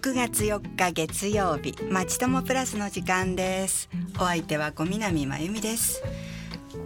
[0.00, 3.90] 6月4日月曜日まちともプラスの時間です。
[4.16, 6.02] お相手は小南真由美です。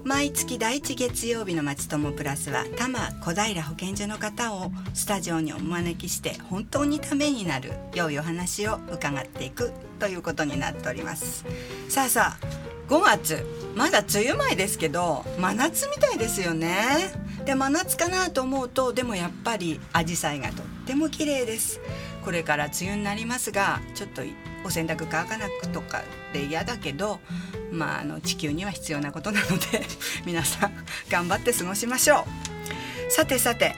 [0.03, 11.45] 毎月第一月曜日のまちともプラスは多摩小平保健所の方をスタジオにお招きして本当にためになる良いお話を伺っていくということになっております。
[11.89, 12.47] さあさあ
[12.89, 17.13] 5月まだ梅雨前ですけど真夏みたいですよね。
[17.45, 21.81] で真夏かなと思うとでもやっぱり紫陽花がとっても綺麗です。
[22.25, 24.23] これから梅雨になりますがちょっと
[24.65, 26.03] お洗濯乾かなくとか
[26.33, 27.21] で嫌だけど
[27.71, 29.83] まああの地球には必要なことなので
[30.25, 30.73] 皆さん
[31.11, 32.27] 頑張って過ごしましょ
[33.09, 33.13] う。
[33.13, 33.77] さてさて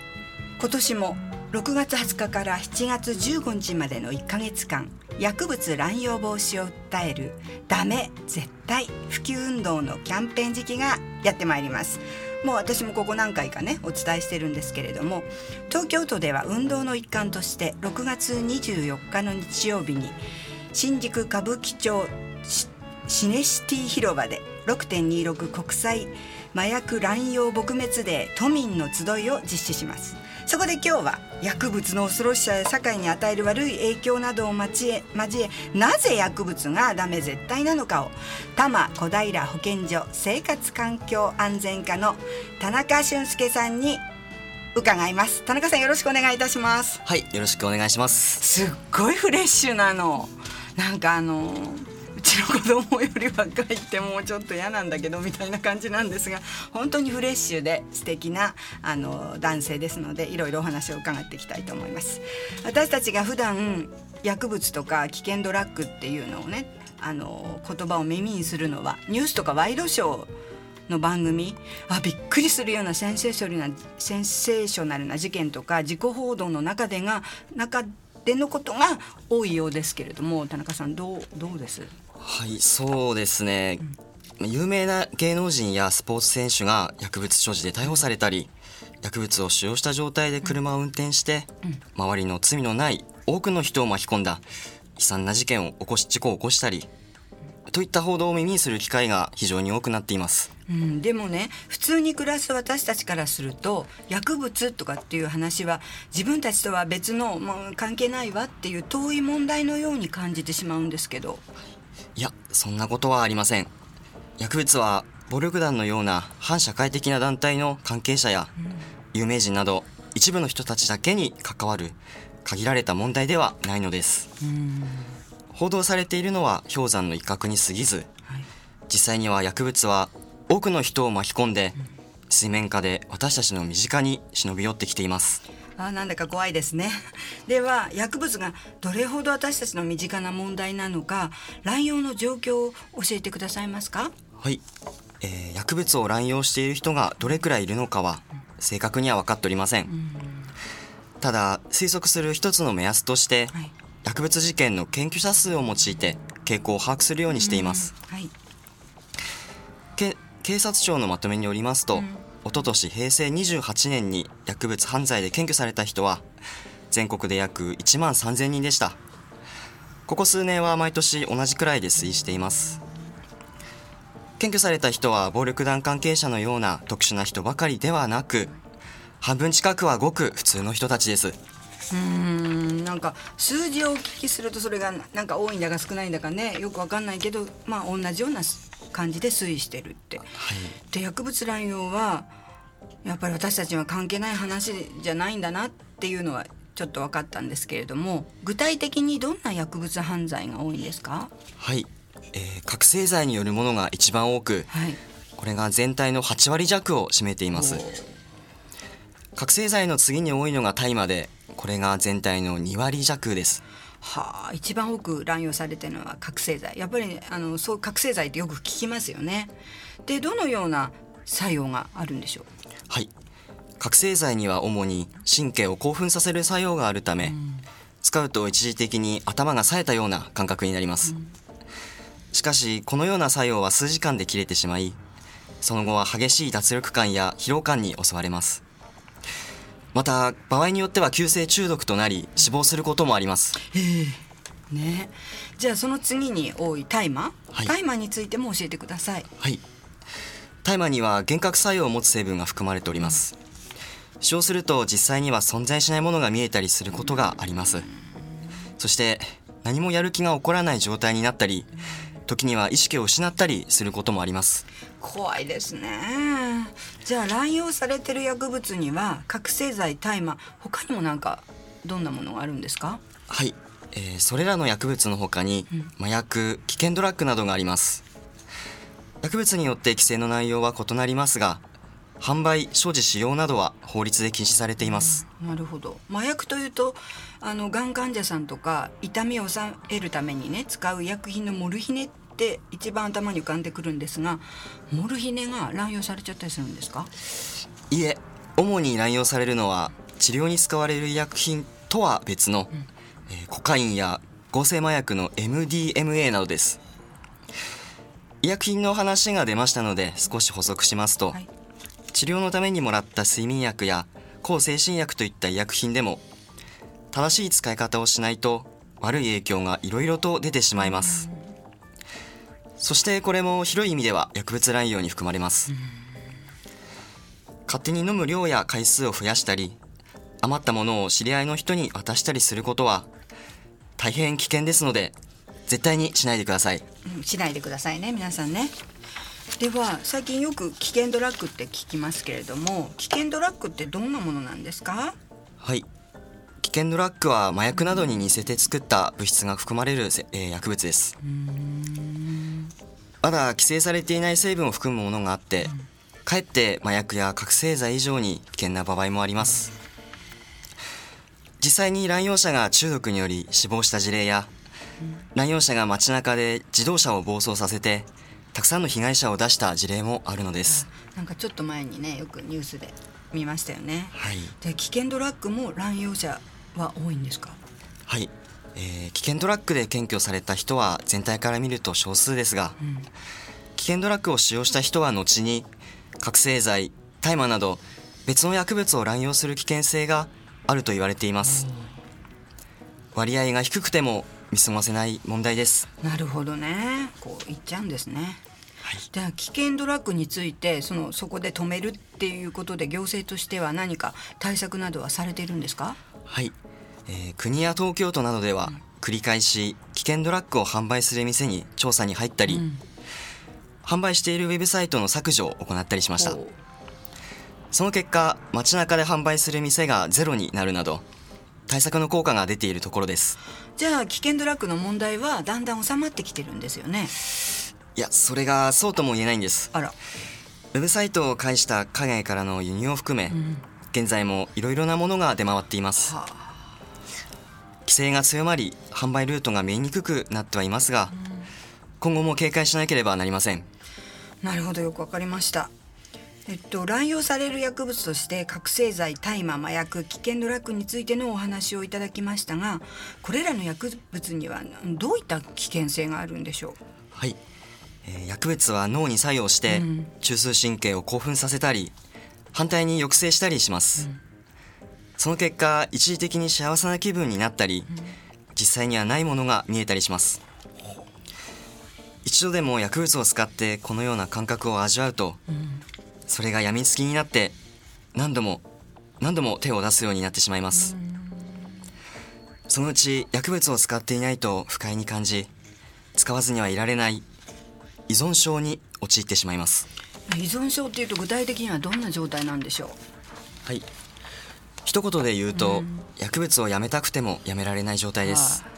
[0.61, 1.17] 今年も
[1.53, 4.89] 6月20日から7月15日までの1ヶ月間
[5.19, 7.33] 薬物乱用防止を訴える
[7.69, 12.01] ダメ絶対普及運動のキャンペーン時期がやってまいります。
[12.47, 15.25] もう私もここ何回かねお伝えしてるんですけれども
[15.69, 20.09] 東京都では運動の一環として6月24日の日曜日に
[20.73, 22.07] 新宿歌舞伎町
[23.09, 26.07] シネシティ広場で6.26国際
[26.55, 30.17] 麻薬乱用撲滅デー都民の集いを実施します。
[30.47, 38.11] そこで今日は薬物の恐ろしさや社会に与える悪い影響などを交え交えなぜ薬物がダメ絶対なのかを
[38.55, 42.15] 多摩小平保健所生活環境安全課の
[42.61, 43.99] 田中俊介さんに
[44.77, 45.43] 伺います。
[45.45, 47.01] 田中さんよろしくお願いいたします。
[47.05, 48.65] はいよろしくお願いします。
[48.65, 50.29] すっごいフレッシュなの。
[50.77, 51.55] なんかあの
[52.27, 56.41] ちの子供より若いってもうちょっと嫌なんだけどみたいな感じなんですが
[56.73, 62.21] 本当にフレッシュで素敵なあの男性ですのでいろいろお話を伺っていきたいと思います。
[62.65, 63.89] 私たちが普段
[64.23, 66.67] 薬物とか危険ドラッグっていうのをね
[67.01, 70.27] あの言葉を耳にするのはニュースとかワイドショー
[70.89, 71.55] の番組
[71.89, 77.23] あびっくりするようなセンセーショナルなセンセーショナルな事件とか自己報道の中でが
[77.55, 77.85] 中
[78.25, 78.99] でのことが
[79.29, 81.83] 多いようですけれども田中さんどうどうです？
[82.29, 83.79] はいそうですね、
[84.41, 88.51] うん、有名な芸能人やスポーツ選手が薬物所持で逮捕されたり
[89.01, 94.41] 薬物を使用した状態で車を運転して、うん、周りの罪のない多くの人を巻き込んだ
[94.97, 96.89] 悲惨な事件を起こし事故を起こしたり
[97.71, 105.81] といった報道を耳にする機会が非常に多くなっています、うん、でもね普通に暮らす私たちからすると薬物とかっていう話は
[106.13, 111.39] 自分たちとは別の、まあ、関係ないわっていう遠い問題のように感じてしまうんですけど。
[112.15, 113.67] いやそんなことはありません。
[114.39, 118.49] 薬物は暴力団のような反社会的な団体の関係者や
[119.13, 119.85] 有名人など
[120.15, 121.91] 一部の人たちだけに関わる
[122.45, 124.29] 限られた問題ではないのです。
[125.53, 128.07] 報道されているのは氷山の一角に過ぎず、
[128.89, 130.09] 実際には薬物は
[130.49, 131.73] 多くの人を巻き込んで、
[132.29, 135.43] 水面下で私たちの身近に忍び寄ってきています
[135.79, 136.91] あなんだか怖いですね。
[137.47, 141.31] では薬物がどれほど私たちの身近な問題なのか
[141.63, 142.73] 乱用の状況を
[143.03, 144.11] 教えてくださいますか？
[144.39, 144.61] はい、
[145.21, 148.23] えー、薬物を乱用している人がどれくらいいるのかは
[148.59, 150.11] 正確には分かっておりません、うん、
[151.21, 153.71] ただ推測する一つの目安として、はい、
[154.05, 158.17] 薬物事件の検挙者数を用いて傾向を把握するようにしています、うん。
[158.17, 158.31] はい、
[160.43, 166.21] 警察庁のまとめによりますと、うんおととし平成28年に薬物犯罪で検挙された人は
[166.93, 168.93] 全国で約1万3000人でした。
[170.07, 172.81] ここ数年は毎年同じくらいで推移しています。
[174.39, 178.49] 検挙された人は暴力団関係者のような特殊な人ばかりではなく
[179.19, 181.35] 半分近くはごく普通の人たちです。
[181.95, 188.43] うんなんか数字をお聞きするとそれがなんか多いんだか少ないんだかねよくわかんないけどまあ同じような
[188.97, 190.19] 感じで推移してるって。
[190.19, 190.27] はい、
[190.91, 192.25] で薬物乱用は
[193.05, 195.71] やっぱり私たちは関係ない話じゃないんだなっ
[196.01, 201.29] ていうのはちょっと分かったんですけれども具体的にどんな薬物犯罪が多いんですか？
[201.59, 201.87] はい、
[202.33, 204.95] えー、覚醒剤によるものが一番多く、はい、
[205.37, 207.77] これが全体の8割弱を占めています。
[209.37, 213.63] 覚醒剤の次に多いのが大麻でこれが全体の2割弱です
[214.15, 216.75] はあ、一番多く乱用されてるのは覚醒剤。
[216.77, 219.49] やっぱり、ね、あのそう覚醒剤ってよく聞きますよね。
[220.07, 220.93] でどのような
[221.25, 222.45] 作用があるんでしょう？
[222.89, 223.09] はい。
[223.79, 227.57] 覚醒剤には主に神経を興奮させる作用があるため、うん、
[228.01, 231.29] 使うと一時的に頭が冴えたような感覚になります、うん、
[232.33, 234.95] しかしこのような作用は数時間で切れてしまい
[235.61, 238.63] その後は激しい脱力感や疲労感に襲われます
[239.97, 243.59] また場合によっては急性中毒となり死亡することもあります。
[244.71, 245.09] ね。
[245.57, 249.25] じゃあその次に多い大麻、はい、大麻についても教えてください。
[249.39, 249.59] はい。
[250.65, 253.39] 大麻には幻覚作用を持つ成分が含まれております。
[254.21, 257.83] 使用すると実際には存在しないものが見えたりすることがあります。
[258.77, 259.19] そして
[259.65, 261.65] 何もやる気が起こらない状態になったり
[262.27, 264.67] 時には意識を失ったりすることもあります。
[265.01, 266.69] 怖いですね。
[267.05, 271.43] じゃあ乱用されてる薬物には覚醒剤大麻他にもなんか
[271.87, 272.99] どんなものがあるんですか？
[273.29, 273.55] はい、
[273.93, 275.67] えーそれらの薬物の他に
[275.99, 278.05] 麻薬危険ドラッグなどがあります。
[279.23, 281.59] 薬物によって規制の内容は異なりますが
[282.21, 285.27] 販売所持使用などは法律で禁止されています。
[285.41, 285.99] なるほど。
[286.11, 286.95] 麻薬というと
[287.41, 294.39] あのがん患者さんとか痛みを抑えるためにね使う医薬品のモルヒネって一番頭に浮かんでくるんですが
[294.93, 297.07] モルヒネが乱用されちゃったりするんですか？
[297.91, 298.17] いえ
[298.57, 302.69] 主に乱用されるのは治療に使われる医薬品とは別の、
[303.31, 304.21] えーコカインや
[304.53, 306.81] 合成麻薬の MDMA などです。
[308.43, 311.49] 医薬品の話が出ましたので少し補足しますと、はい
[312.17, 314.07] 治療のためにもらった睡眠薬や
[314.41, 316.19] 抗精神薬といった医薬品でも
[317.11, 318.65] 正しい使い方をしないと
[319.01, 321.29] 悪い影響がいろいろと出てしまいます。
[322.79, 325.75] そしてこれも広い意味では薬物乱用に含まれます。
[327.67, 329.77] 勝手に飲む量や回数を増やしたり
[330.41, 333.05] 余ったものを知り合いの人に渡したりすることは
[333.99, 335.13] 大変危険ですので
[335.67, 336.83] 絶対にしないでください。
[337.23, 338.71] しないでくださいね皆さんね。
[339.59, 345.15] では最近よく危険ドラッグって聞きますけれども危険ドラッグってどんなものなんですか？
[345.57, 345.85] はい。
[346.61, 351.17] 危険ドラッグは麻薬などに似せて作った物質が含まれる、えー薬物です。
[353.23, 355.69] まだ規制されていない成分を含むものがあって
[356.25, 359.73] かえって麻薬や覚醒剤以上に危険な場合もあります。
[361.61, 364.47] 実際に乱用者が中毒により死亡した事例や
[365.35, 368.05] 乱用者が街中で自動車を暴走させて
[368.57, 370.89] たくさんの被害者を出した事例もあるのです。
[371.15, 372.89] なんかちょっと前にねよくニュースで
[373.35, 374.09] 見ましたよね。
[374.13, 374.39] はい。
[374.63, 376.41] で危険ドラッグも乱用者
[376.75, 377.51] は多いんですか？
[378.07, 378.31] はい、
[378.75, 382.73] えー危険ドラッグで検挙された人は全体から見ると少数ですが、
[383.77, 385.67] 危険ドラッグを使用した人は後に
[386.19, 387.79] 覚醒剤大麻など
[388.27, 390.29] 別の薬物を乱用する危険性が
[390.67, 391.67] あると言われています。
[393.15, 395.89] 割合が低くても見過ごせない問題です。
[396.03, 397.11] なるほどね。
[397.21, 398.39] こう言っちゃうんですね
[398.87, 399.01] はい。
[399.11, 405.97] では危険ドラッグについてそのそこで止めるっていうことで行政としては何か対策などはされているんですか？
[406.25, 406.53] はい、
[407.09, 412.61] えー国や東京都などでは繰り返し危険ドラッグを販売する店に調査に入ったり、
[413.83, 416.37] 販売しているウェブサイトの削除を行ったりしました。
[417.73, 421.01] その結果街中で販売する店がゼロになるなど
[421.67, 423.37] 対策の効果が出ているところです。
[423.77, 427.07] じゃあ危険ドラッグの問題はだんだん収まってきてるんですよね
[427.97, 429.71] いやそれがそうとも言えないんです。
[429.73, 429.93] あら。
[430.75, 433.33] ウェブサイトを介した海外からの輸入を含め、
[433.93, 436.15] 現在もいろいろなものが出回っています。
[436.15, 436.47] はあ。
[437.81, 441.11] 規制が強まり販売ルートが見えにくくなってはいますが、
[441.99, 443.65] 今後も警戒しなければなりません。
[444.43, 445.71] なるほどよくわかりました。
[446.49, 452.81] えっと乱用される薬物として覚醒剤大麻麻薬危険ドラッグについてのお話をいただきましたが
[453.23, 456.75] これらの薬物にはどういった危険性があるんでしょう？
[457.11, 457.56] はい、えー
[458.27, 460.07] 薬物は脳に作用してうん。
[460.21, 461.93] 中枢神経を興奮させたり
[462.53, 464.09] 反対に抑制したりします、
[465.17, 467.85] その結果一時的に幸せな気分になったり、
[468.55, 470.41] 実際にはないものが見えたりします。
[472.25, 475.37] 一度でも薬物を使ってこのような感覚を味わうと、
[476.27, 477.53] それが病みつきになって
[478.15, 478.61] 何度も
[479.21, 480.97] 何度も手を出すようになってしまいます、
[482.69, 485.47] そのうち薬物を使っていないと不快に感じ
[486.15, 487.23] 使わずにはいられない
[488.09, 489.89] 依存症に陥ってしまいます。
[490.37, 492.89] 依存症っていうと具体的にはどんな状態なんでしょう？
[493.67, 493.83] はい。
[494.85, 495.83] 一言で言うと、
[496.17, 498.63] 薬物をやめたくてもやめられない状態です。
[498.63, 498.69] は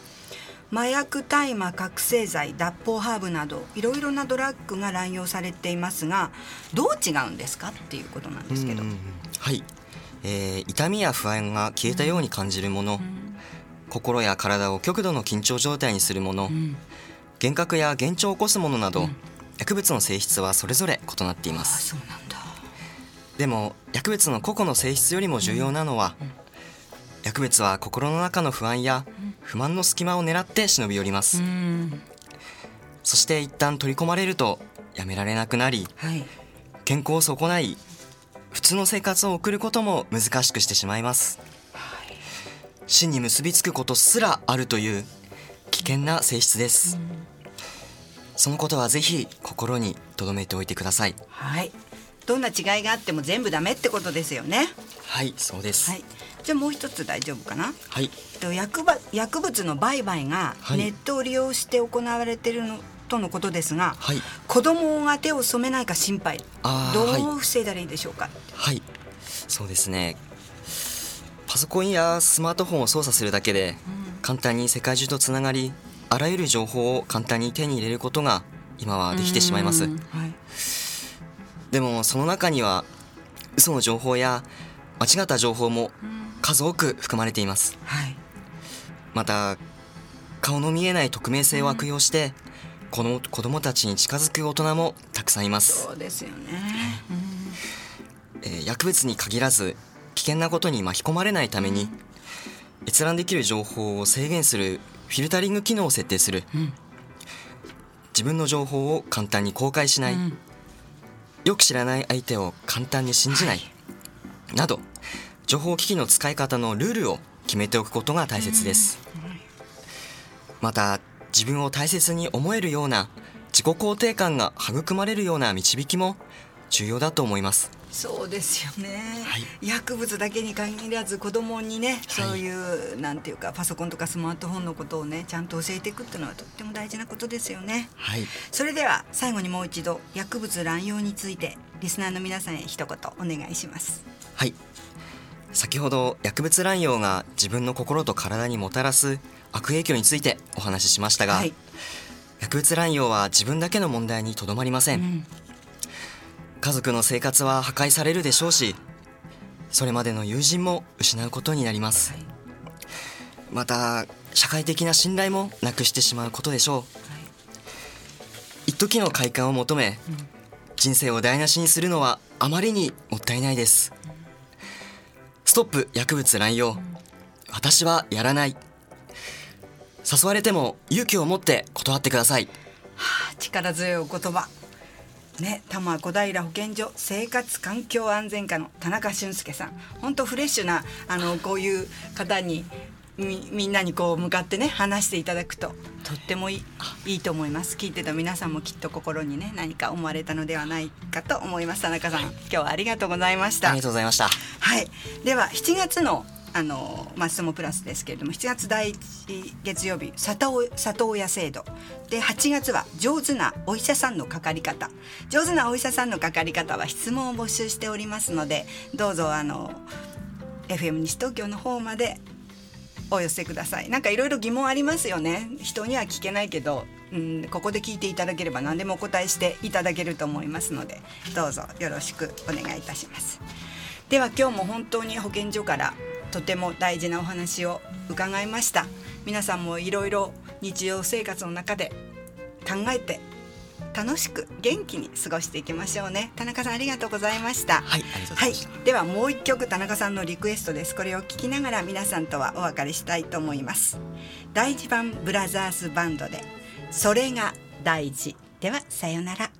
[0.73, 6.31] 麻薬大麻覚醒剤脱法ハーブなどいろいろなドラッグが乱用されていますが
[6.73, 9.01] どう違うんですかっていうことなんですけど、うんうんうん。
[9.39, 9.63] はい、
[10.23, 13.01] えー痛みや不安が消えたように感じるもの、
[13.91, 16.75] 心や体を極度の緊張状態にするもの、ん
[17.43, 19.09] 幻覚や幻聴を起こすものなど、
[19.59, 21.97] 薬物の性質はそれぞれ異なっていまあす
[23.39, 26.15] でも薬物の個々の性質よりも重要なのは、
[27.23, 29.07] 薬物は心の中の不安や
[29.41, 32.03] 不満の隙間を狙って忍び寄ります、うん。
[33.03, 34.59] そして一旦取り込まれると
[34.95, 36.25] やめられなくなりはい。
[36.85, 37.77] 健康を損ない
[38.51, 41.39] 普通の生活を送ることも難しくしてしまいます。
[42.87, 45.05] 死に結びつくことすらあるという
[45.71, 46.99] 危険な性質です、
[48.37, 51.15] そのことはぜひ心に留めておいてください。
[51.29, 51.71] はい。
[52.27, 54.69] どんな違いがあっても全部ダメってことですよね。
[55.07, 55.91] はいそうです。
[55.91, 56.05] はい。
[56.43, 57.73] じゃあもう一つ大丈夫かな。
[57.89, 58.11] はい。
[58.41, 60.79] と薬ば薬物の売買がはい。
[60.79, 62.79] ネットを利用して行われているの
[63.09, 64.23] とのことですが、はい。
[64.47, 66.45] 子供が手を染めないか心配。
[66.63, 67.05] あど
[67.35, 68.83] う防いだらいいでしょうか、はい。
[69.49, 70.17] そうですね。
[71.49, 73.75] パソコンやスマートフォンを操作するだけで
[74.23, 75.73] 簡単に世界中とつながり
[76.09, 78.43] あらゆる情報を簡単に手に入れることが
[78.79, 79.85] 今はできてしまいます。
[79.85, 80.35] うんはい。
[81.71, 82.85] でもその中には
[83.57, 84.43] 嘘の情報や
[84.99, 85.91] 間違った情報も
[86.43, 87.79] 数多く含まれています。
[87.85, 88.17] はい。
[89.15, 89.57] また
[90.41, 92.33] 顔の見えない匿名性を悪用して
[92.91, 97.05] この子供たちに近づく大人もたくさんいます、そうですよね、
[98.43, 99.77] えー薬物に限らず
[100.15, 101.89] 危険なことに巻き込まれないために
[102.87, 106.73] 閲覧できる情報を制限するフィルタリング機能を設定する、ん。
[108.13, 110.39] 自分の情報を簡単に公開しない、うん。
[111.45, 113.61] よく知らない相手を簡単に信じない、
[114.55, 114.81] など
[115.47, 118.99] 情報機器の使い方のルールを決めておくことが大切です、
[120.61, 121.01] また
[121.33, 123.09] 自分を大切に思えるような
[123.53, 126.17] 自己肯定感が育まれるような導きも
[126.71, 129.69] 重要だと思いますそうですよね、はい。
[129.69, 137.89] 薬物だけに限らず子供にね、そういうなんていうかパソコンとかスマートフォンのことをねちゃんと教えていくっていうのはとっても大事なことですよね。
[137.97, 138.27] はい。
[138.53, 144.05] それでは最後にもう一度薬物乱用についてリスナーの皆さんへ一言お願いします。
[144.35, 144.55] はい。
[145.53, 149.19] 先ほど薬物乱用が自分の心と体にもたらす
[149.51, 151.53] 悪影響についてお話ししましたが、はい、
[152.39, 155.27] 薬物乱用は自分だけの問題にとどまりません、うん
[156.61, 158.77] 家族の生活は破壊されるでしょうし
[159.71, 162.13] それまでの友人も失うことになります、
[163.53, 166.85] また社会的な信頼もなくしてしまうことでしょう。
[168.67, 169.99] 一時の快感を求め、
[170.77, 173.93] 人生を台無しにするのはあまりにもったいないです、
[175.45, 176.77] ストップ薬物乱用、
[177.53, 178.57] 私はやらない。
[180.05, 182.49] 誘われても勇気を持って断ってください。
[182.97, 184.49] はあ力強いお言葉。
[185.41, 189.73] ね、多摩小平保健所生活環境安全課の田中俊介さん。
[190.01, 192.65] 本当フレッシュなあのこういう方に
[193.17, 195.69] みみんなにこう向かってね話していただくと
[196.05, 196.65] とってもいい
[197.07, 197.77] いいと思います。
[197.77, 201.83] 聞いてた皆さんもきっと心にね何か思われたのではないかと思います。
[201.83, 203.71] 田中さん今日はありがとうございました。
[203.71, 204.29] ありがとうございました。
[204.29, 204.89] はい、
[205.25, 211.65] では7月のあのマストモプラスですけれども7月第1月曜日里親里親制度。
[212.09, 214.91] で8月は上手なお医者さんのかかり方。
[215.29, 219.73] 上手なお医者さんのかかり方は質問を募集しておりますのでどうぞあの
[220.69, 222.21] FM 西東京の方まで
[223.11, 223.89] お寄せください。
[223.89, 225.51] なんかいろいろ疑問ありますよね。
[225.59, 231.01] 人には聞けないけど、うん、ここで聞いていただければ何でもお答えしていただけると思いますので
[231.35, 233.41] どうぞよろしくお願いいたします。
[234.09, 235.95] では今日も本当に保健所から
[236.31, 238.87] とても大事なお話を伺いました。
[239.27, 241.93] 皆さんもいろいろ日常生活の中で
[242.67, 243.21] 考えて
[243.95, 246.33] 楽しく元気に過ごしていきましょうね。
[246.37, 247.83] 田中さんありがとうございました。
[247.83, 248.03] はい
[248.37, 250.95] はい、ではもう一曲田中さんのリクエストです。
[250.95, 253.99] これを聞きながら皆さんとはお別れしたいと思います。
[254.55, 256.43] 第一番ブラザーズバンドで
[256.91, 258.37] それが大事。
[258.61, 259.51] ではさようなら